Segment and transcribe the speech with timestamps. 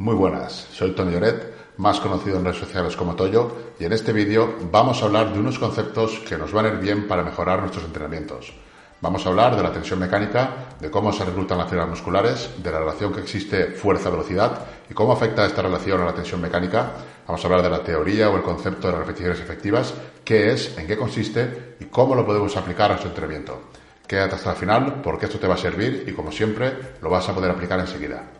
[0.00, 4.14] Muy buenas, soy Tony Lloret, más conocido en redes sociales como Toyo, y en este
[4.14, 7.60] vídeo vamos a hablar de unos conceptos que nos van a ir bien para mejorar
[7.60, 8.50] nuestros entrenamientos.
[9.02, 12.72] Vamos a hablar de la tensión mecánica, de cómo se reclutan las fibras musculares, de
[12.72, 16.92] la relación que existe fuerza-velocidad y cómo afecta esta relación a la tensión mecánica.
[17.26, 19.92] Vamos a hablar de la teoría o el concepto de las repeticiones efectivas,
[20.24, 23.64] qué es, en qué consiste y cómo lo podemos aplicar a nuestro entrenamiento.
[24.06, 27.28] Quédate hasta el final porque esto te va a servir y como siempre lo vas
[27.28, 28.39] a poder aplicar enseguida.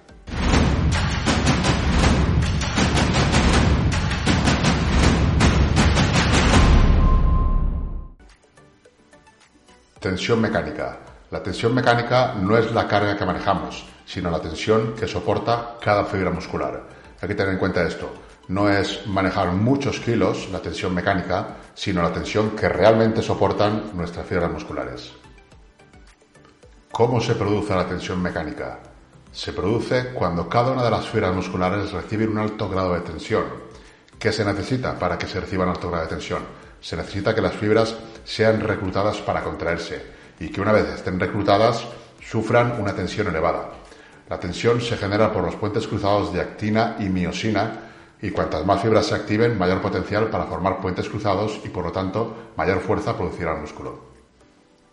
[10.01, 10.97] Tensión mecánica.
[11.31, 16.07] La tensión mecánica no es la carga que manejamos, sino la tensión que soporta cada
[16.07, 16.85] fibra muscular.
[17.21, 18.11] Hay que tener en cuenta esto.
[18.49, 24.27] No es manejar muchos kilos la tensión mecánica, sino la tensión que realmente soportan nuestras
[24.27, 25.13] fibras musculares.
[26.91, 28.79] ¿Cómo se produce la tensión mecánica?
[29.31, 33.45] Se produce cuando cada una de las fibras musculares recibe un alto grado de tensión.
[34.19, 36.43] ¿Qué se necesita para que se reciba un alto grado de tensión?
[36.81, 40.03] Se necesita que las fibras sean reclutadas para contraerse
[40.39, 41.87] y que una vez estén reclutadas
[42.21, 43.71] sufran una tensión elevada.
[44.29, 47.91] La tensión se genera por los puentes cruzados de actina y miosina
[48.23, 51.93] y cuantas más fibras se activen, mayor potencial para formar puentes cruzados y por lo
[51.93, 54.11] tanto mayor fuerza producirá el músculo.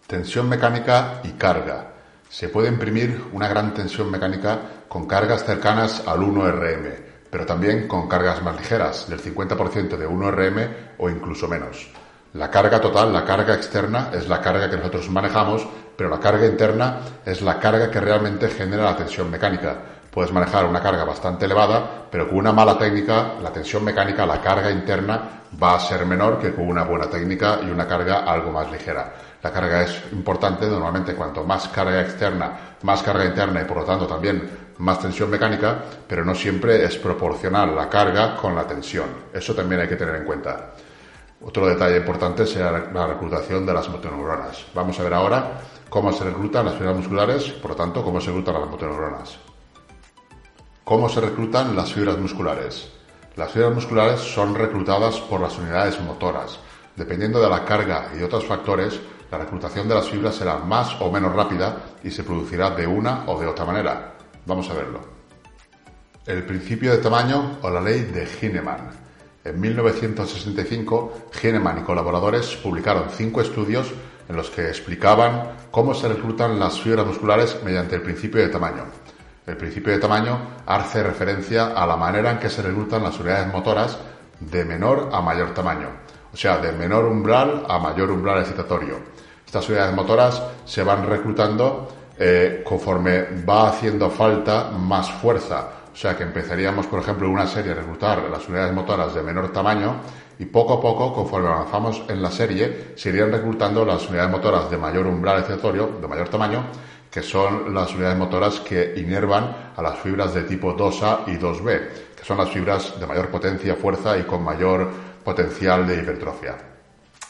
[0.08, 1.94] Tensión mecánica y carga.
[2.30, 6.94] Se puede imprimir una gran tensión mecánica con cargas cercanas al 1 RM,
[7.30, 10.68] pero también con cargas más ligeras, del 50% de 1 RM
[10.98, 11.90] o incluso menos.
[12.38, 16.46] La carga total, la carga externa, es la carga que nosotros manejamos, pero la carga
[16.46, 19.76] interna es la carga que realmente genera la tensión mecánica.
[20.12, 24.40] Puedes manejar una carga bastante elevada, pero con una mala técnica, la tensión mecánica, la
[24.40, 28.52] carga interna, va a ser menor que con una buena técnica y una carga algo
[28.52, 29.12] más ligera.
[29.42, 32.52] La carga es importante, normalmente cuanto más carga externa,
[32.84, 36.98] más carga interna y por lo tanto también más tensión mecánica, pero no siempre es
[36.98, 39.08] proporcional la carga con la tensión.
[39.34, 40.74] Eso también hay que tener en cuenta.
[41.42, 44.66] Otro detalle importante será la reclutación de las motoneuronas.
[44.74, 48.28] Vamos a ver ahora cómo se reclutan las fibras musculares, por lo tanto, cómo se
[48.28, 49.38] reclutan las motoneuronas.
[50.84, 52.90] ¿Cómo se reclutan las fibras musculares?
[53.36, 56.60] Las fibras musculares son reclutadas por las unidades motoras.
[56.96, 59.00] Dependiendo de la carga y otros factores,
[59.30, 63.26] la reclutación de las fibras será más o menos rápida y se producirá de una
[63.28, 64.16] o de otra manera.
[64.46, 65.02] Vamos a verlo.
[66.26, 69.07] El principio de tamaño o la ley de Hineman.
[69.48, 73.94] En 1965, Hineman y colaboradores publicaron cinco estudios
[74.28, 78.84] en los que explicaban cómo se reclutan las fibras musculares mediante el principio de tamaño.
[79.46, 83.48] El principio de tamaño hace referencia a la manera en que se reclutan las unidades
[83.48, 83.98] motoras
[84.42, 85.88] de menor a mayor tamaño,
[86.34, 88.98] o sea, de menor umbral a mayor umbral excitatorio.
[89.46, 91.88] Estas unidades motoras se van reclutando
[92.20, 95.70] eh, conforme va haciendo falta más fuerza.
[95.98, 99.52] O sea que empezaríamos, por ejemplo, una serie a reclutar las unidades motoras de menor
[99.52, 99.96] tamaño
[100.38, 104.70] y poco a poco, conforme avanzamos en la serie, se irían reclutando las unidades motoras
[104.70, 106.66] de mayor umbral excitatorio, de mayor tamaño,
[107.10, 111.88] que son las unidades motoras que inervan a las fibras de tipo 2A y 2B,
[112.16, 114.92] que son las fibras de mayor potencia, fuerza y con mayor
[115.24, 116.58] potencial de hipertrofia.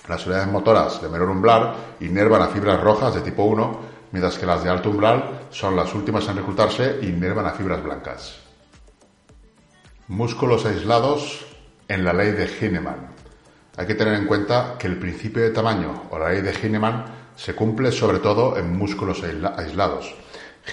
[0.10, 3.80] Las unidades motoras de menor umbral inervan a fibras rojas de tipo 1
[4.12, 7.82] mientras que las de alto umbral son las últimas en reclutarse y inervan a fibras
[7.82, 8.47] blancas.
[10.10, 11.46] Músculos aislados
[11.90, 13.08] en la ley de Hineman.
[13.76, 17.04] Hay que tener en cuenta que el principio de tamaño o la ley de Hineman
[17.36, 20.16] se cumple sobre todo en músculos aislados.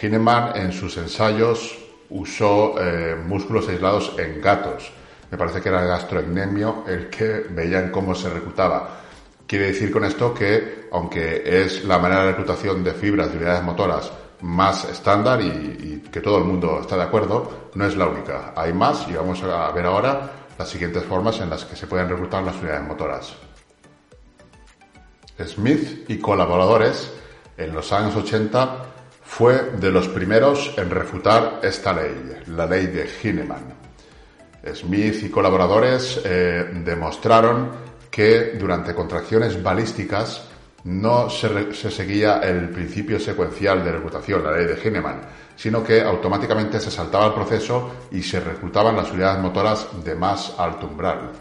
[0.00, 1.76] Hineman en sus ensayos
[2.10, 4.92] usó eh, músculos aislados en gatos.
[5.32, 9.00] Me parece que era el el que veían cómo se reclutaba
[9.46, 13.62] Quiere decir con esto que, aunque es la manera de reclutación de fibras de unidades
[13.62, 14.10] motoras
[14.44, 18.52] más estándar y, que todo el mundo está de acuerdo, no es la única.
[18.54, 22.08] Hay más y vamos a ver ahora las siguientes formas en las que se pueden
[22.08, 23.34] reclutar las unidades motoras.
[25.44, 27.12] Smith y colaboradores
[27.56, 28.84] en los años 80
[29.22, 33.74] fue de los primeros en refutar esta ley, la ley de Hineman.
[34.74, 37.70] Smith y colaboradores eh, demostraron
[38.10, 40.48] que durante contracciones balísticas
[40.84, 45.22] no se, seguía el principio secuencial de reclutación, la ley de Hineman,
[45.56, 50.54] sino que automáticamente se saltaba el proceso y se reclutaban las unidades motoras de más
[50.58, 51.32] alto umbral.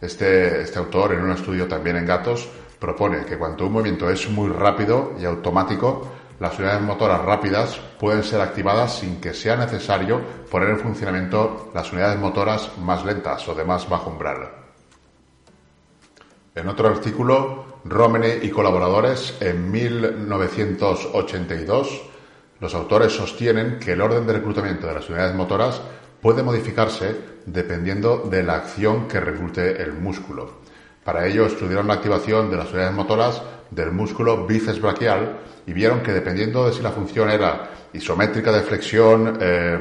[0.00, 2.48] Este, este autor, en un estudio también en gatos,
[2.78, 8.22] propone que cuando un movimiento es muy rápido y automático, las unidades motoras rápidas pueden
[8.22, 13.54] ser activadas sin que sea necesario poner en funcionamiento las unidades motoras más lentas o
[13.54, 14.50] de más bajo umbral.
[16.54, 22.02] En otro artículo, Romney y colaboradores, en 1982,
[22.60, 25.82] los autores sostienen que el orden de reclutamiento de las unidades motoras
[26.20, 30.62] puede modificarse dependiendo de la acción que reclute el músculo.
[31.04, 36.02] Para ello estudiaron la activación de las unidades motoras del músculo bíceps braquial y vieron
[36.02, 39.78] que dependiendo de si la función era isométrica de flexión, eh,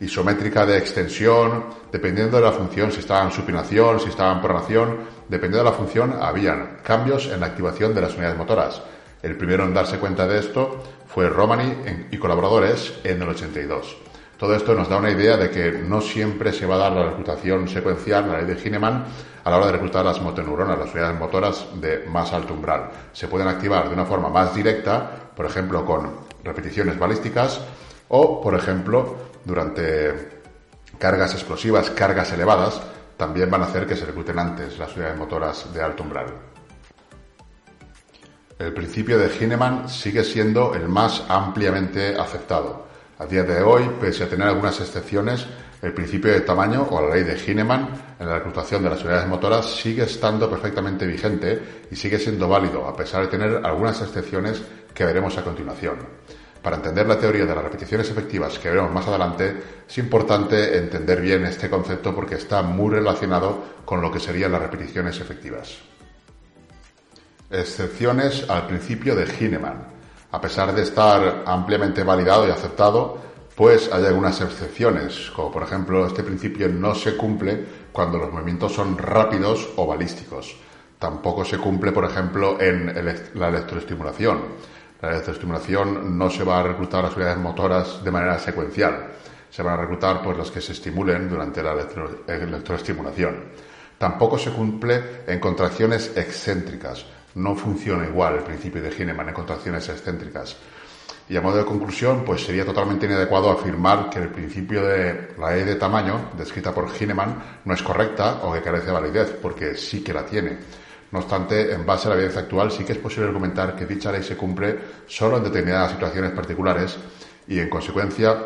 [0.00, 4.98] isométrica de extensión, dependiendo de la función, si estaba en supinación, si estaba en pronación,
[5.28, 8.82] dependiendo de la función, habían cambios en la activación de las unidades motoras.
[9.22, 11.74] El primero en darse cuenta de esto fue Romani
[12.10, 13.96] y colaboradores en el 82.
[14.36, 17.06] Todo esto nos da una idea de que no siempre se va a dar la
[17.06, 19.04] reclutación secuencial, la ley de Hineman,
[19.42, 22.90] a la hora de reclutar las motoneuronas, las unidades motoras de más alto umbral.
[23.12, 26.10] Se pueden activar de una forma más directa, por ejemplo, con
[26.44, 27.62] repeticiones balísticas
[28.08, 30.42] o, por ejemplo, durante
[30.98, 32.80] cargas explosivas, cargas elevadas,
[33.16, 36.26] también van a hacer que se recluten antes las unidades motoras de alto umbral.
[38.58, 42.86] El principio de Hineman sigue siendo el más ampliamente aceptado.
[43.18, 45.46] A día de hoy, pese a tener algunas excepciones,
[45.80, 49.28] el principio de tamaño o la ley de Hineman en la reclutación de las unidades
[49.28, 54.62] motoras sigue estando perfectamente vigente y sigue siendo válido, a pesar de tener algunas excepciones
[54.92, 55.96] que veremos a continuación.
[56.66, 59.56] Para entender la teoría de las repeticiones efectivas que veremos más adelante,
[59.88, 64.62] es importante entender bien este concepto porque está muy relacionado con lo que serían las
[64.62, 65.78] repeticiones efectivas.
[67.48, 69.86] Excepciones al principio de Hineman.
[70.32, 73.16] A pesar de estar ampliamente validado y aceptado,
[73.54, 78.72] pues hay algunas excepciones, como por ejemplo este principio no se cumple cuando los movimientos
[78.72, 80.56] son rápidos o balísticos.
[80.98, 82.92] Tampoco se cumple, por ejemplo, en
[83.34, 89.08] la electroestimulación la electroestimulación no se va a reclutar las unidades motoras de manera secuencial.
[89.50, 91.74] Se van a reclutar pues las que se estimulen durante la
[92.26, 93.44] electroestimulación.
[93.98, 97.06] Tampoco se cumple en contracciones excéntricas.
[97.34, 100.56] No funciona igual el principio de Hineman en contracciones excéntricas.
[101.28, 105.56] Y a modo de conclusión, pues sería totalmente inadecuado afirmar que el principio de la
[105.56, 109.74] E de tamaño, descrita por Hineman, no es correcta o que carece de validez, porque
[109.74, 110.58] sí que la tiene.
[111.16, 114.12] No obstante, en base a la evidencia actual, sí que es posible argumentar que dicha
[114.12, 116.94] ley se cumple solo en determinadas situaciones particulares
[117.48, 118.36] y, en consecuencia,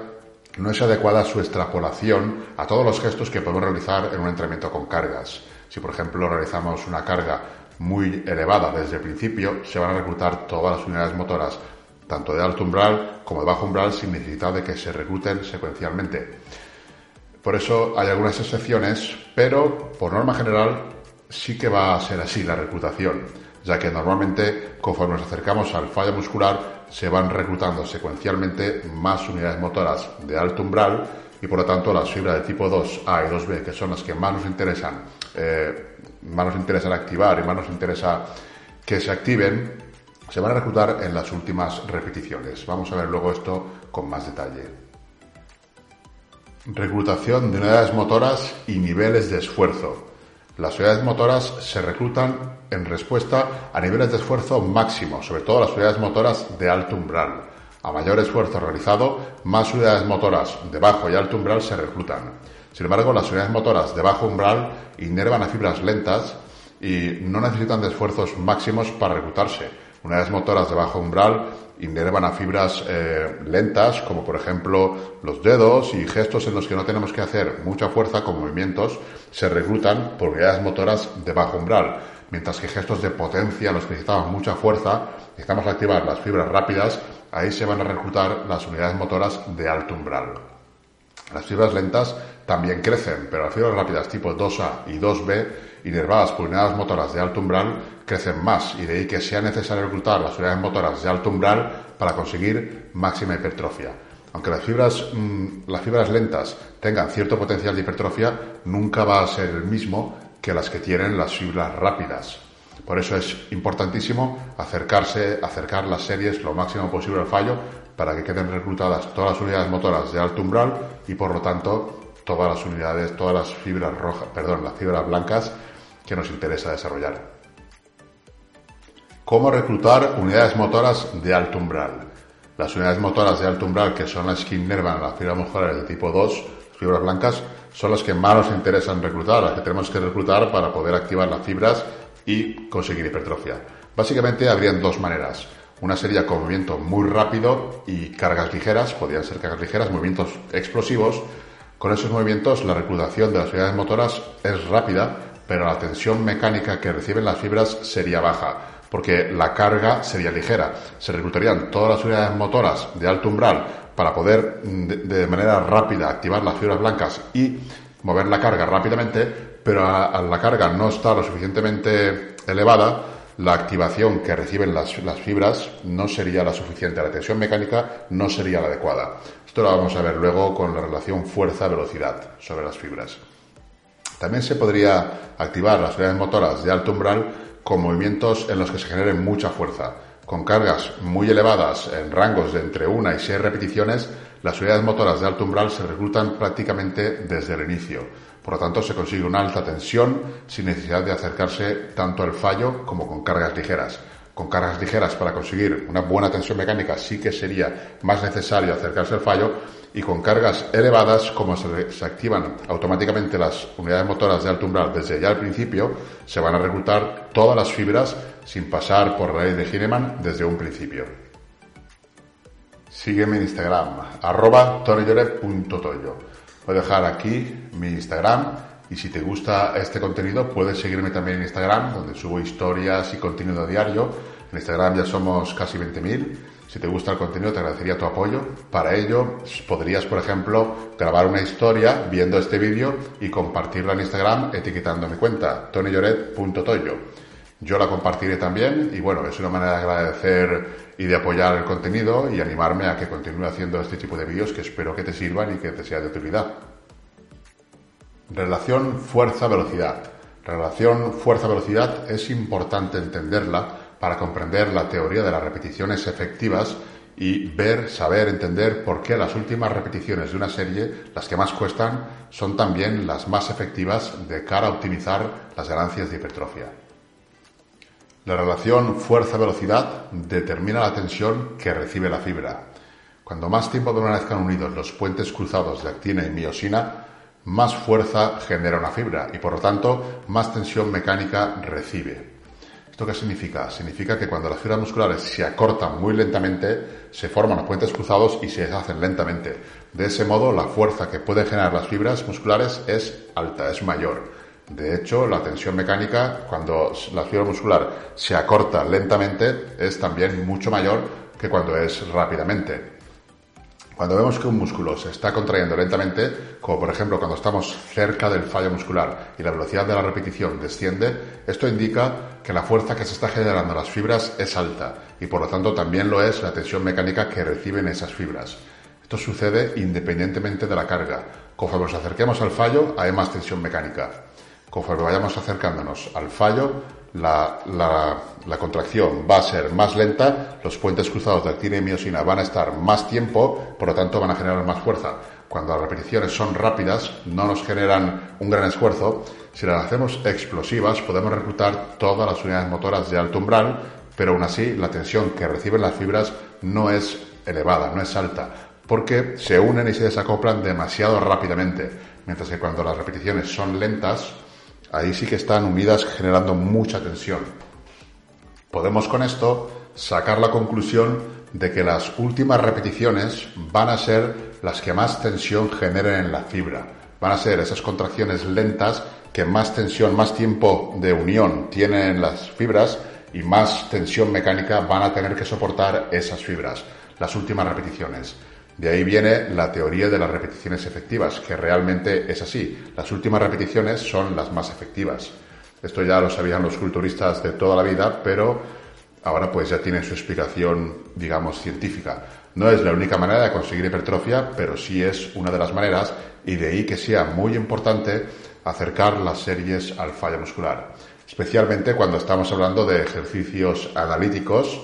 [0.57, 4.71] no es adecuada su extrapolación a todos los gestos que podemos realizar en un entrenamiento
[4.71, 5.43] con cargas.
[5.69, 7.43] Si, por ejemplo, realizamos una carga
[7.81, 11.59] muy elevada desde el principio, se van a reclutar todas las unidades motoras,
[12.07, 16.39] tanto de alto umbral como de bajo umbral, sin necesidad de que se recluten secuencialmente.
[17.43, 21.00] Por eso hay algunas excepciones, pero por norma general
[21.31, 23.23] sí que va a ser así la reclutación,
[23.65, 29.61] ya que normalmente conforme nos acercamos al fallo muscular se van reclutando secuencialmente más unidades
[29.61, 31.09] motoras de alto umbral
[31.41, 34.13] y por lo tanto las fibras de tipo 2A y 2B, que son las que
[34.13, 35.05] más nos interesan,
[35.35, 38.27] eh, más nos interesan activar y más nos interesa
[38.85, 39.73] que se activen,
[40.29, 42.67] se van a reclutar en las últimas repeticiones.
[42.67, 44.65] Vamos a ver luego esto con más detalle.
[46.67, 50.10] Reclutación de unidades motoras y niveles de esfuerzo.
[50.61, 55.71] Las unidades motoras se reclutan en respuesta a niveles de esfuerzo máximo, sobre todo las
[55.71, 57.45] unidades motoras de alto umbral.
[57.83, 62.33] A mayor esfuerzo realizado, más unidades motoras de bajo y alto umbral se reclutan.
[62.75, 66.35] Sin embargo, las unidades motoras de bajo umbral inervan a fibras lentas
[66.79, 69.71] y no necesitan de esfuerzos máximos para reclutarse.
[70.05, 71.47] Unidades motoras de bajo umbral
[71.83, 76.77] inervan a fibras eh, lentas, como por ejemplo los dedos y gestos en los que
[76.77, 78.99] no tenemos que hacer mucha fuerza con movimientos,
[79.31, 82.01] se reclutan por unidades motoras de bajo umbral,
[82.31, 86.49] mientras que gestos de potencia en los que necesitamos mucha fuerza, necesitamos activar las fibras
[86.49, 87.01] rápidas,
[87.33, 90.35] ahí se van a reclutar las unidades motoras de alto umbral.
[91.33, 95.47] Las fibras lentas también crecen, pero las fibras rápidas tipo 2A y 2B,
[95.85, 99.85] inervadas por unidades motoras de alto umbral, crecen más y de ahí que sea necesario
[99.85, 103.93] reclutar las unidades motoras de alto umbral para conseguir máxima hipertrofia.
[104.33, 109.27] Aunque las fibras, mm, las fibras lentas tengan cierto potencial de hipertrofia, nunca va a
[109.27, 112.39] ser el mismo que las que tienen las fibras rápidas.
[112.85, 117.57] Por eso es importantísimo acercarse, acercar las series lo máximo posible al fallo
[117.97, 120.75] para que queden reclutadas todas las unidades motoras de alto umbral
[121.07, 125.51] y por lo tanto todas las unidades, todas las fibras rojas, perdón, las fibras blancas
[126.07, 127.21] que nos interesa desarrollar.
[129.25, 132.09] ¿Cómo reclutar unidades motoras de alto umbral?
[132.57, 135.83] Las unidades motoras de alto umbral, que son las que inervan las fibras musculares de
[135.83, 136.45] tipo 2,
[136.79, 140.73] fibras blancas, son las que más nos interesan reclutar, las que tenemos que reclutar para
[140.73, 141.85] poder activar las fibras
[142.27, 143.57] y conseguir hipertrofia.
[143.97, 145.49] Básicamente habrían dos maneras.
[145.81, 151.23] Una sería con movimiento muy rápido y cargas ligeras, podrían ser cargas ligeras, movimientos explosivos.
[151.81, 155.17] Con esos movimientos la reclutación de las unidades motoras es rápida,
[155.49, 158.59] pero la tensión mecánica que reciben las fibras sería baja
[158.91, 160.75] porque la carga sería ligera.
[160.99, 166.11] Se reclutarían todas las unidades motoras de alto umbral para poder mm, de, manera rápida
[166.11, 167.57] activar las fibras blancas y
[168.03, 169.25] mover la carga rápidamente,
[169.65, 173.05] pero a, la carga no está lo suficientemente elevada,
[173.39, 178.29] la activación que reciben las, las, fibras no sería la suficiente, la tensión mecánica no
[178.29, 179.17] sería la adecuada.
[179.51, 183.19] Esto lo vamos a ver luego con la relación fuerza-velocidad sobre las fibras.
[184.17, 188.79] También se podría activar las unidades motoras de alto umbral con movimientos en los que
[188.79, 189.93] se genere mucha fuerza.
[190.25, 194.09] Con cargas muy elevadas en rangos de entre 1 y 6 repeticiones,
[194.45, 198.07] las unidades motoras de alto umbral se reclutan prácticamente desde el inicio.
[198.45, 202.87] Por lo tanto, se consigue una alta tensión sin necesidad de acercarse tanto al fallo
[202.87, 203.99] como con cargas ligeras
[204.41, 209.13] con cargas ligeras para conseguir una buena tensión mecánica sí que sería más necesario acercarse
[209.13, 209.53] al fallo
[209.93, 215.21] y con cargas elevadas, como se, activan automáticamente las unidades motoras de alto umbral desde
[215.21, 215.93] ya al principio,
[216.25, 218.17] se van a reclutar todas las fibras
[218.47, 221.05] sin pasar por la ley de Hineman desde un principio.
[222.89, 224.97] Sígueme en Instagram, arroba Voy
[226.67, 231.45] a dejar aquí mi Instagram y si te gusta este contenido, puedes seguirme también en
[231.45, 234.11] Instagram, donde subo historias y contenido diario.
[234.53, 236.37] En Instagram ya somos casi 20.000.
[236.69, 238.41] Si te gusta el contenido, te agradecería tu apoyo.
[238.71, 244.51] Para ello, podrías, por ejemplo, grabar una historia viendo este vídeo y compartirla en Instagram
[244.55, 246.95] etiquetando mi cuenta, tonyloret.toyo.
[247.63, 250.67] Yo la compartiré también y bueno, es una manera de agradecer
[250.97, 254.53] y de apoyar el contenido y animarme a que continúe haciendo este tipo de vídeos
[254.53, 256.55] que espero que te sirvan y que te sea de utilidad.
[258.35, 260.05] Relación fuerza-velocidad.
[260.45, 266.75] Relación fuerza-velocidad es importante entenderla para comprender la teoría de las repeticiones efectivas
[267.17, 271.53] y ver, saber, entender por qué las últimas repeticiones de una serie, las que más
[271.53, 276.67] cuestan, son también las más efectivas de cara a optimizar las ganancias de hipertrofia.
[278.25, 282.69] La relación fuerza-velocidad determina la tensión que recibe la fibra.
[283.23, 287.07] Cuando más tiempo permanezcan unidos los puentes cruzados de actina y miosina,
[287.45, 292.30] más fuerza genera una fibra y por lo tanto más tensión mecánica recibe.
[293.01, 293.71] ¿Esto qué significa?
[293.71, 298.39] Significa que cuando las fibras musculares se acortan muy lentamente, se forman los puentes cruzados
[298.43, 299.57] y se deshacen lentamente.
[299.95, 304.31] De ese modo, la fuerza que pueden generar las fibras musculares es alta, es mayor.
[304.69, 310.71] De hecho, la tensión mecánica, cuando la fibra muscular se acorta lentamente, es también mucho
[310.71, 311.01] mayor
[311.41, 313.00] que cuando es rápidamente.
[314.01, 318.31] Cuando vemos que un músculo se está contrayendo lentamente, como por ejemplo cuando estamos cerca
[318.31, 322.97] del fallo muscular y la velocidad de la repetición desciende, esto indica que la fuerza
[322.97, 326.23] que se está generando en las fibras es alta y por lo tanto también lo
[326.23, 328.57] es la tensión mecánica que reciben esas fibras.
[329.03, 331.23] Esto sucede independientemente de la carga.
[331.55, 334.11] Conforme nos acerquemos al fallo, hay más tensión mecánica.
[334.71, 337.61] Conforme vayamos acercándonos al fallo, la,
[338.47, 342.39] la, contracción va a ser más lenta, los puentes cruzados de actina y miosina van
[342.39, 345.17] a estar más tiempo, por lo tanto van a generar más fuerza.
[345.49, 349.25] Cuando las repeticiones son rápidas, no nos generan un gran esfuerzo.
[349.53, 353.81] Si las hacemos explosivas, podemos reclutar todas las unidades motoras de alto umbral,
[354.17, 358.51] pero aún así la tensión que reciben las fibras no es elevada, no es alta,
[358.87, 361.91] porque se unen y se desacoplan demasiado rápidamente,
[362.27, 364.33] mientras que cuando las repeticiones son lentas,
[364.93, 367.41] Ahí sí que están unidas generando mucha tensión.
[368.71, 374.81] Podemos con esto sacar la conclusión de que las últimas repeticiones van a ser las
[374.81, 376.87] que más tensión generen en la fibra.
[377.21, 382.21] Van a ser esas contracciones lentas que más tensión, más tiempo de unión tienen en
[382.21, 382.99] las fibras
[383.33, 386.83] y más tensión mecánica van a tener que soportar esas fibras,
[387.19, 388.35] las últimas repeticiones.
[388.77, 392.93] De ahí viene la teoría de las repeticiones efectivas, que realmente es así.
[392.97, 395.31] Las últimas repeticiones son las más efectivas.
[395.83, 398.61] Esto ya lo sabían los culturistas de toda la vida, pero
[399.25, 402.25] ahora pues ya tiene su explicación, digamos, científica.
[402.55, 406.13] No es la única manera de conseguir hipertrofia, pero sí es una de las maneras
[406.45, 408.27] y de ahí que sea muy importante
[408.65, 410.95] acercar las series al fallo muscular,
[411.27, 414.83] especialmente cuando estamos hablando de ejercicios analíticos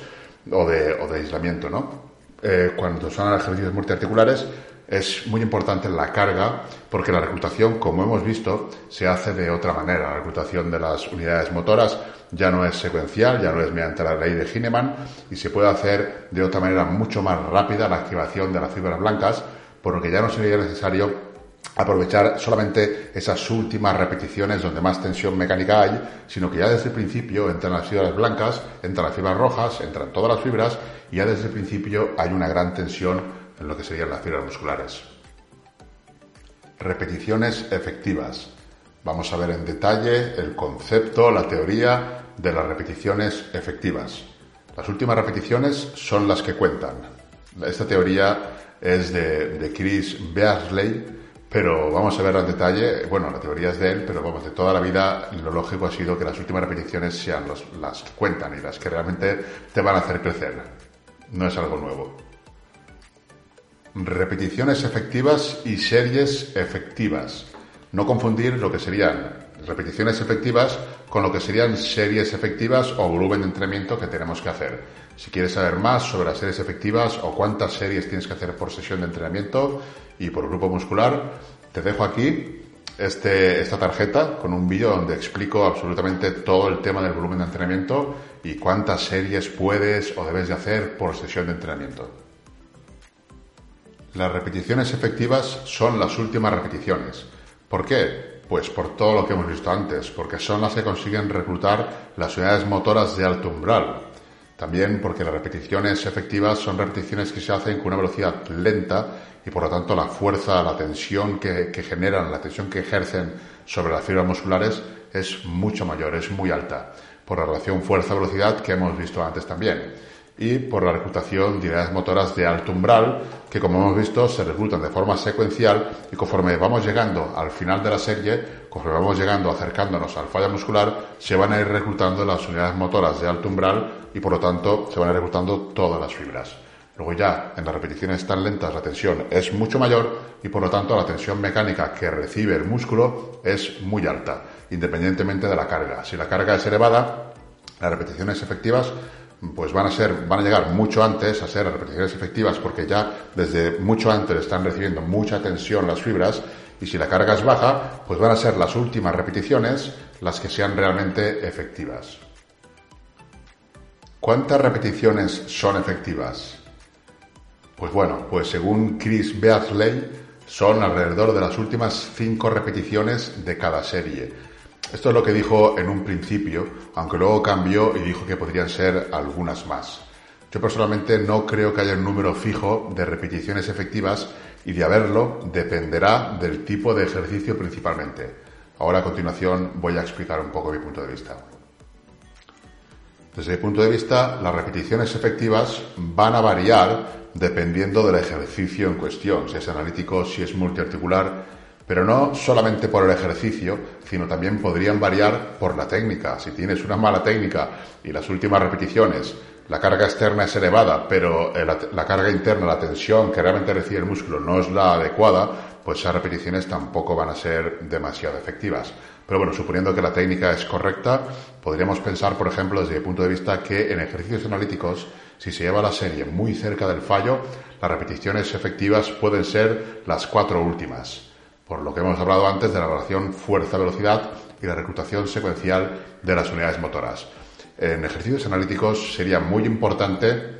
[0.50, 2.05] o de, o de aislamiento, ¿no?
[2.48, 4.46] Eh, cuando son ejercicios multiarticulares
[4.86, 9.72] es muy importante la carga porque la reclutación, como hemos visto, se hace de otra
[9.72, 10.10] manera.
[10.10, 11.98] La reclutación de las unidades motoras
[12.30, 14.94] ya no es secuencial, ya no es mediante la ley de Hineman
[15.28, 19.00] y se puede hacer de otra manera mucho más rápida la activación de las fibras
[19.00, 19.42] blancas,
[19.82, 21.25] por lo que ya no sería necesario
[21.74, 26.94] aprovechar solamente esas últimas repeticiones donde más tensión mecánica hay, sino que ya desde el
[26.94, 30.78] principio entran las fibras blancas, entran las fibras rojas, entran todas las fibras
[31.10, 33.20] y ya desde el principio hay una gran tensión
[33.58, 35.02] en lo que serían las fibras musculares.
[36.78, 38.48] Repeticiones efectivas.
[39.04, 44.24] Vamos a ver en detalle el concepto, la teoría de las repeticiones efectivas.
[44.76, 46.96] Las últimas repeticiones son las que cuentan.
[47.64, 51.06] Esta teoría es de, Chris Beasley,
[51.56, 53.06] pero vamos a verlo en detalle.
[53.06, 55.90] Bueno, la teoría es de él, pero vamos, de toda la vida lo lógico ha
[55.90, 57.44] sido que las últimas repeticiones sean
[57.80, 60.52] las que cuentan y las que realmente te van a hacer crecer.
[61.32, 62.14] No es algo nuevo.
[63.94, 67.46] Repeticiones efectivas y series efectivas.
[67.90, 73.40] No confundir lo que serían repeticiones efectivas con lo que serían series efectivas o volumen
[73.40, 75.05] de entrenamiento que tenemos que hacer.
[75.16, 78.70] Si quieres saber más sobre las series efectivas o cuántas series tienes que hacer por
[78.70, 79.80] sesión de entrenamiento
[80.18, 81.32] y por grupo muscular,
[81.72, 82.62] te dejo aquí
[82.98, 87.44] este, esta tarjeta con un vídeo donde explico absolutamente todo el tema del volumen de
[87.44, 92.10] entrenamiento y cuántas series puedes o debes de hacer por sesión de entrenamiento.
[94.14, 97.26] Las repeticiones efectivas son las últimas repeticiones.
[97.68, 98.40] ¿Por qué?
[98.48, 102.36] Pues por todo lo que hemos visto antes, porque son las que consiguen reclutar las
[102.38, 104.02] unidades motoras de alto umbral.
[104.56, 109.06] También porque las repeticiones efectivas son repeticiones que se hacen con una velocidad lenta
[109.44, 113.34] y por lo tanto la fuerza, la tensión que, generan, la tensión que ejercen
[113.66, 114.82] sobre las fibras musculares
[115.12, 116.92] es mucho mayor, es muy alta,
[117.24, 119.92] por la relación fuerza-velocidad que hemos visto antes también
[120.38, 124.44] y por la reclutación de unidades motoras de alto umbral, que como hemos visto se
[124.44, 128.44] reclutan de forma secuencial y conforme vamos llegando al final de la serie,
[128.76, 133.18] conforme vamos llegando, acercándonos al fallo muscular, se van a ir reclutando las unidades motoras
[133.18, 136.54] de alto umbral y por lo tanto se van a ir reclutando todas las fibras.
[136.98, 140.68] Luego ya en las repeticiones tan lentas la tensión es mucho mayor y por lo
[140.68, 146.04] tanto la tensión mecánica que recibe el músculo es muy alta, independientemente de la carga.
[146.04, 147.32] Si la carga es elevada,
[147.80, 148.92] las repeticiones efectivas
[149.54, 153.10] pues van a ser, van a llegar mucho antes a ser repeticiones efectivas porque ya
[153.34, 156.42] desde mucho antes están recibiendo mucha tensión las fibras
[156.80, 160.48] y si la carga es baja, pues van a ser las últimas repeticiones las que
[160.48, 162.18] sean realmente efectivas.
[164.20, 166.58] ¿Cuántas repeticiones son efectivas?
[167.76, 170.10] Pues bueno, pues según Chris Beasley
[170.46, 174.32] son alrededor de las últimas cinco repeticiones de cada serie.
[174.92, 178.68] Esto es lo que dijo en un principio, aunque luego cambió y dijo que podrían
[178.68, 180.00] ser algunas más.
[180.50, 184.28] Yo personalmente no creo que haya un número fijo de repeticiones efectivas
[184.66, 188.34] y de haberlo dependerá del tipo de ejercicio principalmente.
[188.80, 191.36] Ahora a continuación voy a explicar un poco mi punto de vista.
[193.34, 198.94] Desde mi punto de vista, las repeticiones efectivas van a variar dependiendo del ejercicio en
[198.94, 201.44] cuestión, si es analítico, si es multiarticular,
[201.86, 206.40] pero no solamente por el ejercicio, sino también podrían variar por la técnica.
[206.40, 207.68] Si tienes una mala técnica
[208.02, 209.32] y las últimas repeticiones,
[209.68, 213.98] la carga externa es elevada, pero eh, la, carga interna, la tensión que realmente recibe
[213.98, 215.50] el músculo no es la adecuada,
[215.84, 218.92] pues esas repeticiones tampoco van a ser demasiado efectivas.
[219.26, 221.22] Pero bueno, suponiendo que la técnica es correcta,
[221.62, 225.06] podríamos pensar, por ejemplo, desde el punto de vista que en ejercicios analíticos,
[225.38, 227.38] si se lleva la serie muy cerca del fallo,
[227.80, 231.26] las repeticiones efectivas pueden ser las cuatro últimas
[231.66, 234.30] por lo que hemos hablado antes de la relación fuerza-velocidad
[234.62, 237.26] y la reclutación secuencial de las unidades motoras.
[237.78, 240.56] En ejercicios analíticos sería muy importante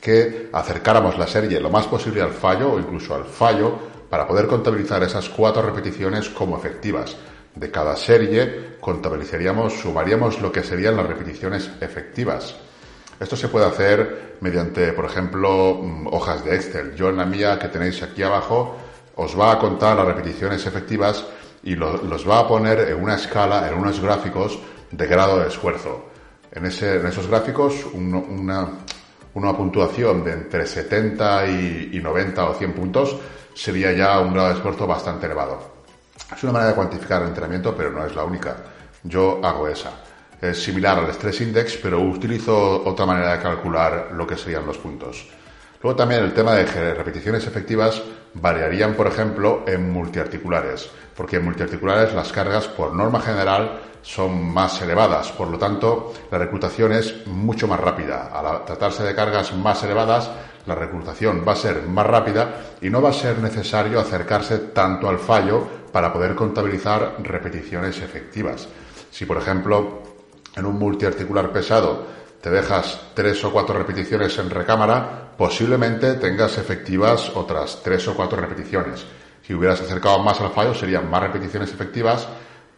[0.00, 4.46] que acercáramos la serie lo más posible al fallo o incluso al fallo para poder
[4.46, 7.16] contabilizar esas cuatro repeticiones como efectivas.
[7.54, 12.54] De cada serie contabilizaríamos, sumaríamos lo que serían las repeticiones efectivas.
[13.18, 16.94] Esto se puede hacer mediante, por ejemplo, mm, hojas de Excel.
[16.94, 18.76] Yo en la mía que tenéis aquí abajo
[19.16, 21.24] os va a contar las repeticiones efectivas
[21.62, 24.58] y los va a poner en una escala, en unos gráficos
[24.90, 26.15] de grado de esfuerzo.
[26.52, 28.72] En, esos gráficos, una,
[29.56, 33.16] puntuación de entre 70 y, 90 o 100 puntos
[33.54, 35.76] sería ya un grado de esfuerzo bastante elevado.
[36.34, 38.56] Es una manera de cuantificar el entrenamiento, pero no es la única.
[39.02, 39.92] Yo hago esa.
[40.40, 44.78] Es similar al Stress Index, pero utilizo otra manera de calcular lo que serían los
[44.78, 45.28] puntos.
[45.82, 48.02] Luego también el tema de repeticiones efectivas
[48.40, 54.80] variarían, por ejemplo, en multiarticulares, porque en multiarticulares las cargas, por norma general, son más
[54.82, 58.30] elevadas, por lo tanto, la reclutación es mucho más rápida.
[58.32, 60.30] Al tratarse de cargas más elevadas,
[60.66, 65.08] la reclutación va a ser más rápida y no va a ser necesario acercarse tanto
[65.08, 68.68] al fallo para poder contabilizar repeticiones efectivas.
[69.10, 70.02] Si, por ejemplo,
[70.54, 72.06] en un multiarticular pesado
[72.46, 78.40] te dejas tres o cuatro repeticiones en recámara, posiblemente tengas efectivas otras tres o cuatro
[78.40, 79.04] repeticiones.
[79.42, 82.28] Si hubieras acercado más al fallo, serían más repeticiones efectivas,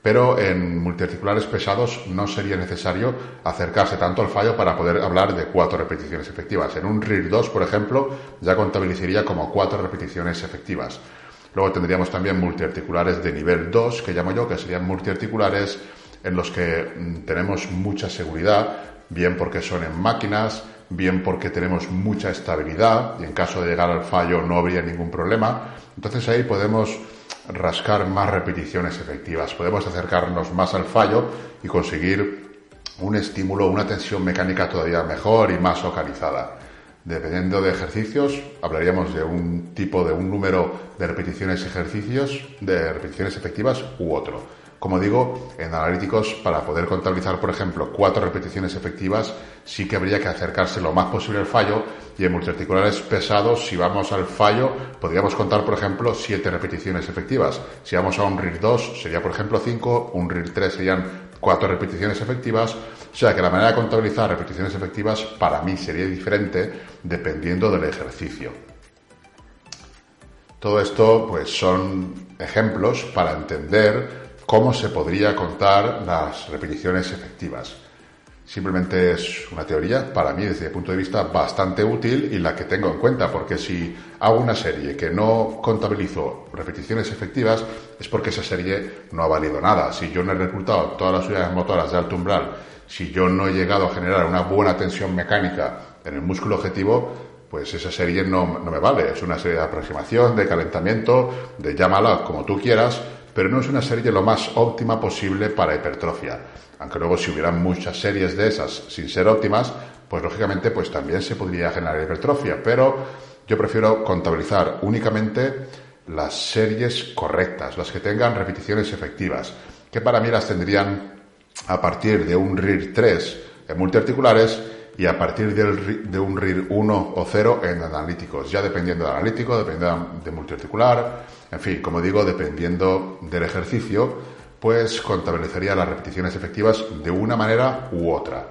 [0.01, 5.45] pero en multiarticulares pesados no sería necesario acercarse tanto al fallo para poder hablar de
[5.49, 6.75] cuatro repeticiones efectivas.
[6.77, 8.09] En un RIR 2, por ejemplo,
[8.41, 10.99] ya contabilizaría como cuatro repeticiones efectivas.
[11.55, 15.79] Luego tendríamos también multiarticulares de nivel 2, que llamo yo, que serían multiarticulares
[16.25, 21.91] en los que mm, tenemos mucha seguridad, bien porque son en máquinas, bien porque tenemos
[21.91, 25.75] mucha estabilidad y en caso de llegar al fallo no habría ningún problema.
[25.97, 26.99] Entonces ahí podemos
[27.49, 31.31] rascar más repeticiones efectivas, podemos acercarnos más al fallo
[31.63, 32.49] y conseguir
[33.01, 36.59] un estímulo, una tensión mecánica todavía mejor y más localizada.
[37.05, 43.37] Dependiendo de ejercicios, hablaríamos de un tipo de un número de repeticiones ejercicios, de repeticiones
[43.37, 44.58] efectivas u otro.
[44.79, 50.21] Como digo, en analíticos, para poder contabilizar, por ejemplo, cuatro repeticiones efectivas, sí que habría
[50.21, 51.83] que acercarse lo más posible al fallo
[52.17, 57.61] y en multiarticulares pesados, si vamos al fallo, podríamos contar, por ejemplo, siete repeticiones efectivas.
[57.83, 61.69] Si vamos a un RIR 2, sería, por ejemplo, cinco, un RIR 3 serían cuatro
[61.69, 66.83] repeticiones efectivas, o sea que la manera de contabilizar repeticiones efectivas para mí sería diferente
[67.03, 68.53] dependiendo del ejercicio.
[70.59, 77.77] Todo esto pues son ejemplos para entender cómo se podría contar las repeticiones efectivas.
[78.47, 82.57] Simplemente es una teoría, para mí, desde mi punto de vista, bastante útil y la
[82.57, 87.63] que tengo en cuenta, porque si hago una serie que no contabilizo repeticiones efectivas,
[88.01, 89.93] es porque esa serie no ha valido nada.
[89.93, 92.57] Si yo no he reclutado todas las unidades motoras de alto umbral,
[92.87, 97.13] si yo no he llegado a generar una buena tensión mecánica en el músculo objetivo,
[97.51, 99.13] pues esa serie no, no me vale.
[99.13, 102.99] Es una serie de aproximación, de calentamiento, de llámala como tú quieras,
[103.39, 106.41] pero no es una serie lo más óptima posible para hipertrofia.
[106.81, 109.73] Aunque luego si hubieran muchas series de esas sin ser óptimas,
[110.09, 112.97] pues lógicamente pues también se podría generar hipertrofia, pero
[113.47, 115.69] yo prefiero contabilizar únicamente
[116.09, 119.53] las series correctas, las que tengan repeticiones efectivas,
[119.89, 121.13] que para mí las tendrían
[121.69, 124.61] a partir de un RIR 3 en multiarticulares
[124.99, 129.57] y a partir de un RIR 1 o 0 en analíticos, ya dependiendo del analítico,
[129.57, 134.17] dependiendo de multiarticular, en fin, como digo, dependiendo del ejercicio,
[134.59, 138.49] pues contabilizaría las repeticiones efectivas de una manera u otra.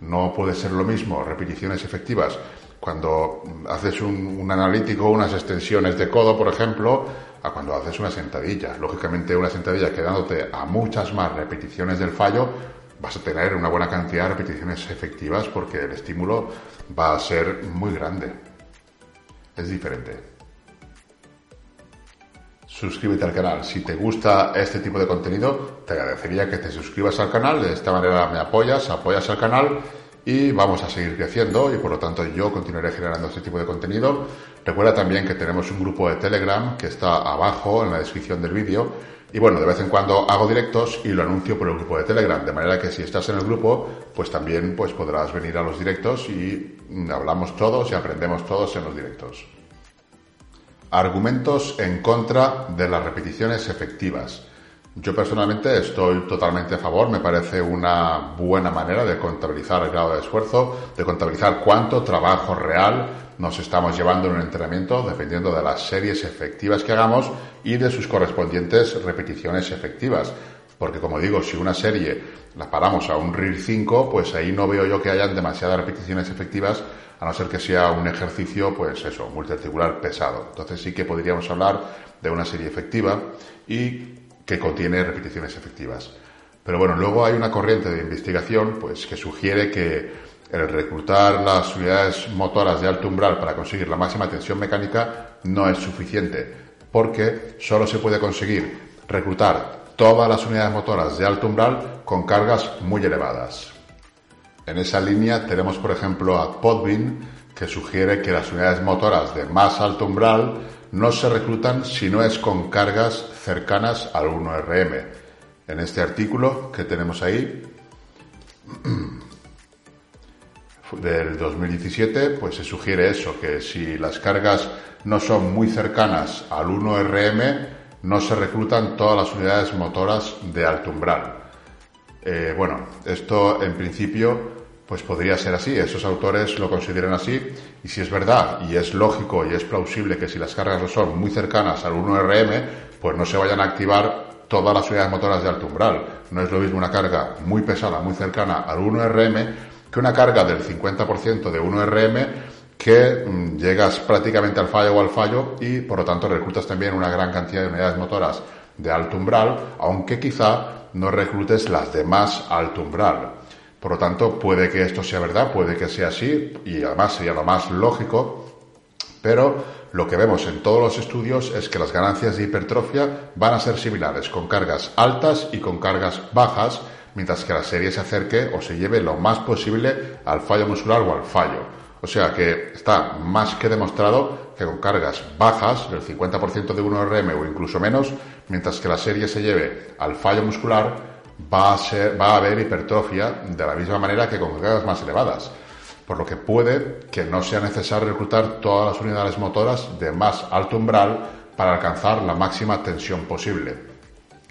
[0.00, 2.38] No puede ser lo mismo repeticiones efectivas
[2.80, 7.04] cuando haces un analítico, unas extensiones de codo, por ejemplo,
[7.42, 8.74] a cuando haces una sentadilla.
[8.78, 12.48] Lógicamente, una sentadilla quedándote a muchas más repeticiones del fallo,
[13.00, 16.50] vas a tener una buena cantidad de repeticiones efectivas porque el estímulo
[16.98, 18.32] va a ser muy grande.
[19.56, 20.30] Es diferente.
[22.66, 23.64] Suscríbete al canal.
[23.64, 27.62] Si te gusta este tipo de contenido, te agradecería que te suscribas al canal.
[27.62, 29.80] De esta manera me apoyas, apoyas al canal
[30.24, 33.66] y vamos a seguir creciendo y por lo tanto yo continuaré generando este tipo de
[33.66, 34.26] contenido.
[34.64, 38.52] Recuerda también que tenemos un grupo de Telegram que está abajo en la descripción del
[38.52, 38.92] vídeo
[39.32, 42.04] y bueno, de vez en cuando hago directos y lo anuncio por el grupo de
[42.04, 45.62] Telegram, de manera que si estás en el grupo, pues también pues podrás venir a
[45.62, 46.78] los directos y
[47.12, 49.46] hablamos todos y aprendemos todos en los directos.
[50.90, 54.42] Argumentos en contra de las repeticiones efectivas.
[54.96, 60.14] Yo personalmente estoy totalmente a favor, me parece una buena manera de contabilizar el grado
[60.14, 65.62] de esfuerzo, de contabilizar cuánto trabajo real nos estamos llevando en un entrenamiento dependiendo de
[65.62, 67.30] las series efectivas que hagamos
[67.64, 70.32] y de sus correspondientes repeticiones efectivas.
[70.78, 72.22] Porque como digo, si una serie
[72.56, 76.30] la paramos a un RIR 5, pues ahí no veo yo que hayan demasiadas repeticiones
[76.30, 76.82] efectivas,
[77.20, 80.46] a no ser que sea un ejercicio, pues eso, multiarticular pesado.
[80.48, 81.82] Entonces sí que podríamos hablar
[82.20, 83.20] de una serie efectiva
[83.68, 84.14] y
[84.46, 86.10] que contiene repeticiones efectivas.
[86.64, 91.76] Pero bueno, luego hay una corriente de investigación, pues que sugiere que el reclutar las
[91.76, 97.56] unidades motoras de alto umbral para conseguir la máxima tensión mecánica no es suficiente, porque
[97.60, 103.04] solo se puede conseguir reclutar todas las unidades motoras de alto umbral con cargas muy
[103.04, 103.70] elevadas.
[104.66, 107.20] En esa línea tenemos, por ejemplo, a Podvin,
[107.54, 110.60] que sugiere que las unidades motoras de más alto umbral
[110.92, 115.04] no se reclutan si no es con cargas cercanas al 1RM.
[115.68, 117.62] En este artículo que tenemos ahí,
[120.92, 124.68] del 2017, pues se sugiere eso, que si las cargas
[125.04, 127.68] no son muy cercanas al 1RM,
[128.02, 131.34] no se reclutan todas las unidades motoras de alto umbral.
[132.22, 137.40] Eh, bueno, esto en principio pues podría ser así, esos autores lo consideran así,
[137.84, 140.88] y si es verdad, y es lógico y es plausible que si las cargas no
[140.88, 142.64] son muy cercanas al 1RM,
[143.00, 146.04] pues no se vayan a activar todas las unidades motoras de alto umbral.
[146.32, 149.54] No es lo mismo una carga muy pesada, muy cercana al 1RM,
[149.90, 152.26] que una carga del 50% de 1RM
[152.78, 156.94] que mm, llegas prácticamente al fallo o al fallo y por lo tanto reclutas también
[156.94, 158.42] una gran cantidad de unidades motoras
[158.76, 163.32] de alto umbral, aunque quizá no reclutes las de más alto umbral.
[163.78, 167.32] Por lo tanto, puede que esto sea verdad, puede que sea así y además sería
[167.32, 168.46] lo más lógico,
[169.22, 173.54] pero lo que vemos en todos los estudios es que las ganancias de hipertrofia van
[173.54, 176.80] a ser similares con cargas altas y con cargas bajas
[177.14, 181.00] mientras que la serie se acerque o se lleve lo más posible al fallo muscular
[181.02, 181.80] o al fallo.
[182.02, 187.40] O sea que está más que demostrado que con cargas bajas, el 50% de 1RM
[187.40, 188.12] o incluso menos,
[188.48, 190.96] mientras que la serie se lleve al fallo muscular,
[191.52, 195.02] va a, ser, va a haber hipertrofia de la misma manera que con cargas más
[195.02, 195.50] elevadas.
[196.06, 200.44] Por lo que puede que no sea necesario reclutar todas las unidades motoras de más
[200.50, 203.76] alto umbral para alcanzar la máxima tensión posible,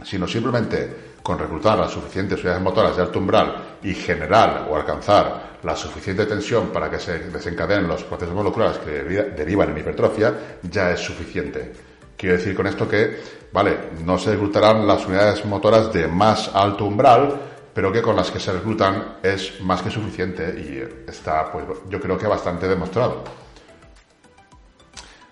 [0.03, 5.49] sino simplemente con reclutar las suficientes unidades motoras de alto umbral y generar o alcanzar
[5.63, 10.91] la suficiente tensión para que se desencadenen los procesos moleculares que derivan en hipertrofia, ya
[10.91, 11.73] es suficiente.
[12.15, 13.19] Quiero decir con esto que,
[13.51, 17.39] vale, no se reclutarán las unidades motoras de más alto umbral,
[17.73, 21.99] pero que con las que se reclutan es más que suficiente y está, pues yo
[21.99, 23.23] creo que bastante demostrado.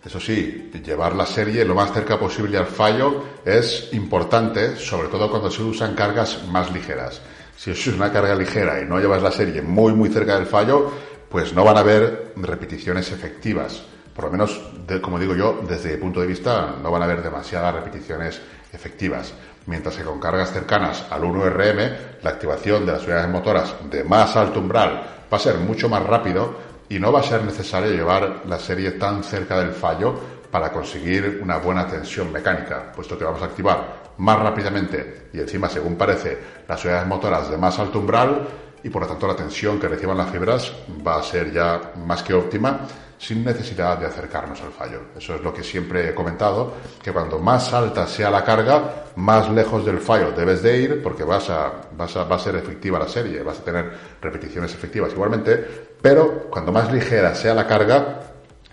[0.07, 5.29] Eso sí, llevar la serie lo más cerca posible al fallo es importante, sobre todo
[5.29, 7.19] cuando se usan cargas más ligeras.
[7.57, 10.89] Si es una carga ligera y no llevas la serie muy muy cerca del fallo,
[11.27, 13.83] pues no van a haber repeticiones efectivas.
[14.15, 14.61] Por lo menos,
[15.01, 18.39] como digo yo, desde mi punto de vista, no van a haber demasiadas repeticiones
[18.71, 19.33] efectivas.
[19.65, 24.37] Mientras que con cargas cercanas al 1RM, la activación de las unidades motoras de más
[24.37, 28.43] alto umbral va a ser mucho más rápido y no va a ser necesario llevar
[28.45, 33.41] la serie tan cerca del fallo para conseguir una buena tensión mecánica, puesto que vamos
[33.41, 38.47] a activar más rápidamente y encima, según parece, las unidades motoras de más alto umbral
[38.83, 40.71] y por lo tanto la tensión que reciban las fibras
[41.05, 42.79] va a ser ya más que óptima
[43.17, 45.01] sin necesidad de acercarnos al fallo.
[45.17, 49.49] Eso es lo que siempre he comentado, que cuando más alta sea la carga, más
[49.49, 52.99] lejos del fallo debes de ir porque vas a, vas a, va a ser efectiva
[52.99, 58.21] la serie, vas a tener repeticiones efectivas igualmente, pero cuando más ligera sea la carga,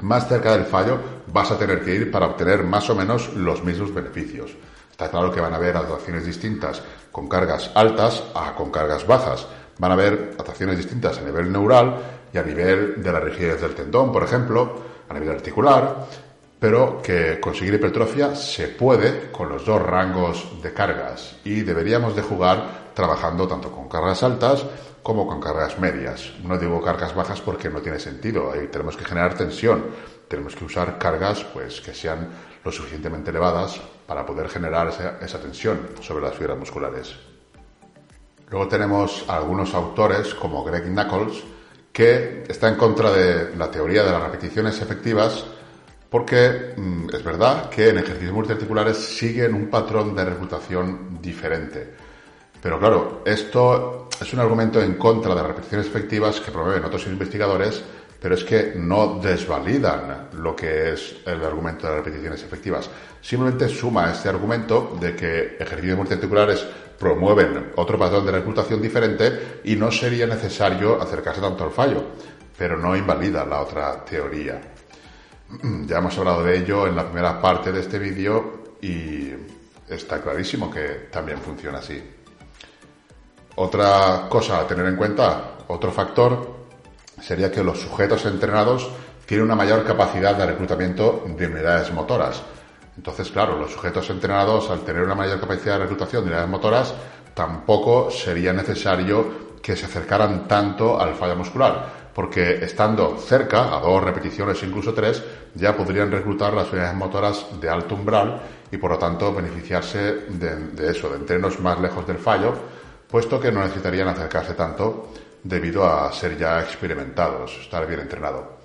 [0.00, 3.62] más cerca del fallo vas a tener que ir para obtener más o menos los
[3.64, 4.54] mismos beneficios.
[4.90, 9.46] Está claro que van a haber actuaciones distintas con cargas altas a con cargas bajas.
[9.78, 11.96] Van a haber actuaciones distintas a nivel neural
[12.32, 14.72] y a nivel de la rigidez del tendón, por ejemplo,
[15.08, 16.06] a nivel articular,
[16.64, 22.22] pero que conseguir hipertrofia se puede con los dos rangos de cargas y deberíamos de
[22.22, 24.64] jugar trabajando tanto con cargas altas
[25.02, 26.32] como con cargas medias.
[26.42, 29.84] No digo cargas bajas porque no tiene sentido, ahí tenemos que generar tensión,
[30.26, 32.30] tenemos que usar cargas pues que sean
[32.64, 34.88] lo suficientemente elevadas para poder generar
[35.20, 37.14] esa, tensión sobre las fibras musculares.
[38.48, 41.44] Luego tenemos algunos autores como Greg Knuckles
[41.92, 45.44] que está en contra de la teoría de las repeticiones efectivas
[46.14, 51.92] porque mm, es verdad que en ejercicios multiarticulares siguen un patrón de reclutación diferente.
[52.62, 57.04] Pero claro, esto es un argumento en contra de las repeticiones efectivas que promueven otros
[57.08, 57.82] investigadores,
[58.20, 62.88] pero es que no desvalidan lo que es el argumento de las repeticiones efectivas.
[63.20, 66.64] Simplemente suma este argumento de que ejercicios multiarticulares
[66.96, 72.04] promueven otro patrón de reclutación diferente y no sería necesario acercarse tanto al fallo,
[72.56, 74.73] pero no invalida la otra teoría.
[75.86, 79.30] Ya hemos hablado de ello en la primera parte de este vídeo y
[79.88, 82.02] está clarísimo que también funciona así.
[83.56, 86.54] Otra cosa a tener en cuenta, otro factor,
[87.20, 88.90] sería que los sujetos entrenados
[89.26, 92.42] tienen una mayor capacidad de reclutamiento de unidades motoras
[92.96, 96.94] entonces, claro, los sujetos entrenados, al tener una mayor capacidad de reclutación de unidades motoras,
[97.34, 104.02] tampoco sería necesario que se acercaran tanto al fallo muscular, porque estando cerca, a dos
[104.02, 105.22] repeticiones, incluso tres,
[105.54, 109.98] ya podrían reclutar las unidades motoras de alto umbral y por lo tanto beneficiarse
[110.28, 112.54] de, de eso, de entrenos más lejos del fallo,
[113.08, 115.10] puesto que no necesitarían acercarse tanto
[115.42, 118.58] debido a ser ya experimentados, estar bien entrenado.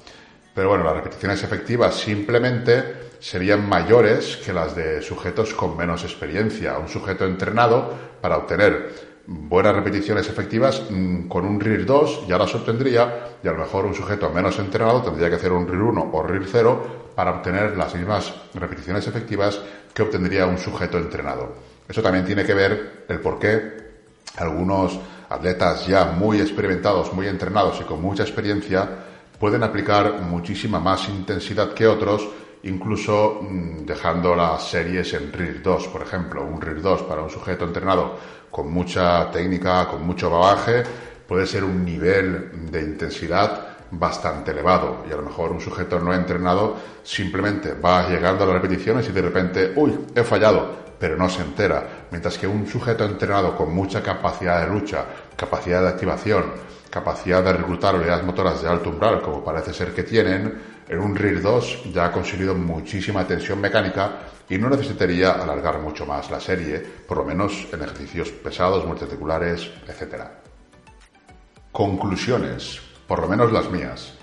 [0.54, 6.78] Pero bueno, las repeticiones efectivas simplemente serían mayores que las de sujetos con menos experiencia.
[6.78, 12.54] Un sujeto entrenado para obtener buenas repeticiones efectivas mm, con un RIR 2 ya las
[12.56, 16.10] obtendría y a lo mejor un sujeto menos entrenado tendría que hacer un RIR 1
[16.12, 19.62] o RIR 0 para obtener las mismas repeticiones efectivas
[19.94, 21.54] que obtendría un sujeto entrenado.
[21.88, 23.90] Eso también tiene que ver el por qué
[24.38, 28.90] algunos atletas ya muy experimentados, muy entrenados y con mucha experiencia
[29.40, 32.28] pueden aplicar muchísima más intensidad que otros
[32.64, 36.44] incluso mm, dejando las series en RIR 2, por ejemplo.
[36.44, 38.18] Un RIR 2 para un sujeto entrenado
[38.52, 40.84] con mucha técnica, con mucho bagaje,
[41.28, 46.14] puede ser un nivel de intensidad bastante elevado y a lo mejor un sujeto no
[46.14, 51.30] entrenado simplemente va llegando a las repeticiones y de repente, uy, he fallado, pero no
[51.30, 52.08] se entera.
[52.12, 56.46] Mientras que un sujeto entrenado con mucha capacidad de lucha, capacidad de activación,
[56.90, 61.16] capacidad de reclutar unidades motoras de alto umbral, como parece ser que tienen, en un
[61.16, 64.12] RIR 2 ya ha conseguido muchísima tensión mecánica
[64.50, 69.70] y no necesitaría alargar mucho más la serie, por lo menos en ejercicios pesados, multiarticulares,
[69.88, 70.24] etc.
[71.72, 74.14] Conclusiones, por lo menos las mías.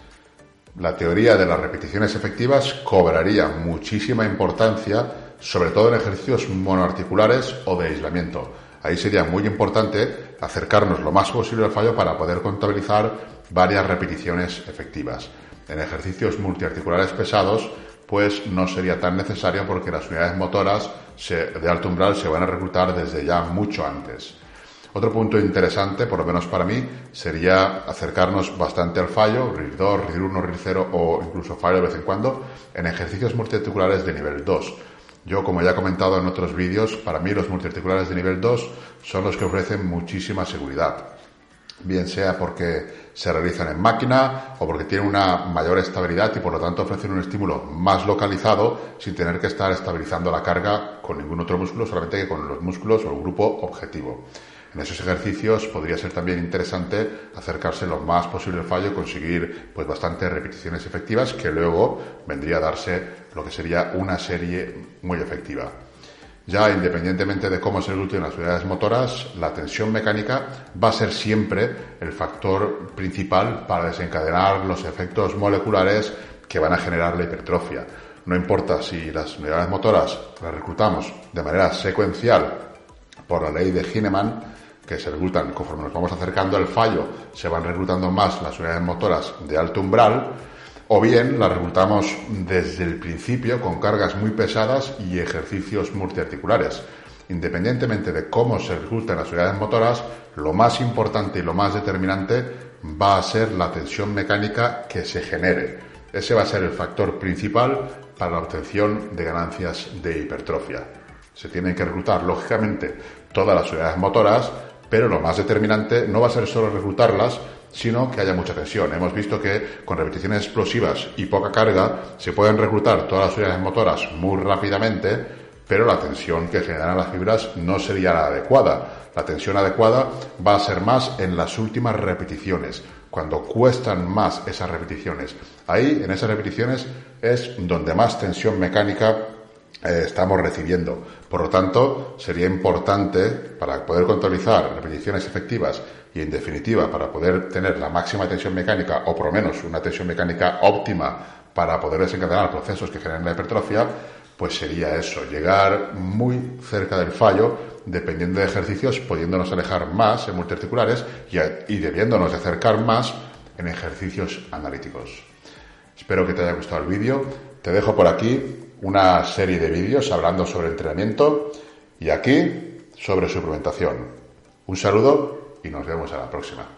[0.78, 7.80] la teoría de las repeticiones efectivas cobraría muchísima importancia, sobre todo en ejercicios monoarticulares o
[7.80, 8.52] de aislamiento.
[8.82, 13.10] Ahí sería muy importante acercarnos lo más posible al fallo para poder contabilizar
[13.50, 15.30] varias repeticiones efectivas.
[15.66, 17.70] En ejercicios multiarticulares pesados,
[18.06, 20.90] pues no sería tan necesario porque las unidades motoras
[21.28, 24.34] de alto umbral se van a reclutar desde ya mucho antes.
[24.92, 30.06] Otro punto interesante, por lo menos para mí, sería acercarnos bastante al fallo, RIR 2,
[30.06, 34.14] RIR 1, RIR 0 o incluso fallo de vez en cuando, en ejercicios multiarticulares de
[34.14, 34.74] nivel 2.
[35.26, 38.70] Yo, como ya he comentado en otros vídeos, para mí los multiarticulares de nivel 2
[39.02, 41.15] son los que ofrecen muchísima seguridad.
[41.84, 46.52] Bien sea porque se realizan en máquina o porque tienen una mayor estabilidad y por
[46.52, 51.18] lo tanto ofrecen un estímulo más localizado sin tener que estar estabilizando la carga con
[51.18, 54.24] ningún otro músculo, solamente que con los músculos o el grupo objetivo.
[54.74, 59.86] En esos ejercicios podría ser también interesante acercarse lo más posible al fallo conseguir pues
[59.86, 63.02] bastantes repeticiones efectivas que luego vendría a darse
[63.34, 65.70] lo que sería una serie muy efectiva.
[66.46, 70.46] Ya independientemente de cómo se gluten las unidades motoras, la tensión mecánica
[70.82, 76.12] va a ser siempre el factor principal para desencadenar los efectos moleculares
[76.48, 77.84] que van a generar la hipertrofia.
[78.26, 82.52] No importa si las unidades motoras las reclutamos de manera secuencial
[83.26, 84.54] por la ley de Hineman,
[84.86, 88.82] que se reclutan conforme nos vamos acercando al fallo, se van reclutando más las unidades
[88.82, 90.32] motoras de alto umbral,
[90.88, 92.06] o bien las reclutamos
[92.46, 96.82] desde el principio con cargas muy pesadas y ejercicios multiarticulares.
[97.28, 100.04] Independientemente de cómo se reclutan las unidades motoras,
[100.36, 102.44] lo más importante y lo más determinante
[103.00, 105.78] va a ser la tensión mecánica que se genere.
[106.12, 110.84] Ese va a ser el factor principal para la obtención de ganancias de hipertrofia.
[111.34, 112.96] Se tienen que reclutar, lógicamente,
[113.32, 114.50] todas las unidades motoras,
[114.88, 117.40] pero lo más determinante no va a ser solo reclutarlas,
[117.72, 118.92] sino que haya mucha tensión.
[118.92, 123.60] Hemos visto que con repeticiones explosivas y poca carga se pueden reclutar todas las unidades
[123.60, 125.26] motoras muy rápidamente,
[125.66, 129.10] pero la tensión que generan las fibras no sería la adecuada.
[129.14, 130.08] La tensión adecuada
[130.46, 135.34] va a ser más en las últimas repeticiones, cuando cuestan más esas repeticiones.
[135.66, 136.86] Ahí, en esas repeticiones,
[137.20, 139.16] es donde más tensión mecánica
[139.82, 141.02] eh, estamos recibiendo.
[141.28, 145.82] Por lo tanto, sería importante para poder contabilizar repeticiones efectivas
[146.16, 149.82] y, en definitiva, para poder tener la máxima tensión mecánica o por lo menos una
[149.82, 151.18] tensión mecánica óptima
[151.52, 153.86] para poder desencadenar procesos que generen la hipertrofia,
[154.34, 160.36] pues sería eso, llegar muy cerca del fallo, dependiendo de ejercicios, pudiéndonos alejar más en
[160.36, 161.36] multiarticulares y,
[161.74, 163.12] y debiéndonos acercar más
[163.58, 165.22] en ejercicios analíticos.
[165.98, 167.26] Espero que te haya gustado el vídeo.
[167.60, 171.52] Te dejo por aquí una serie de vídeos hablando sobre entrenamiento
[172.00, 173.96] y aquí sobre suplementación.
[174.66, 175.35] Un saludo
[175.66, 176.75] y nos vemos a la próxima.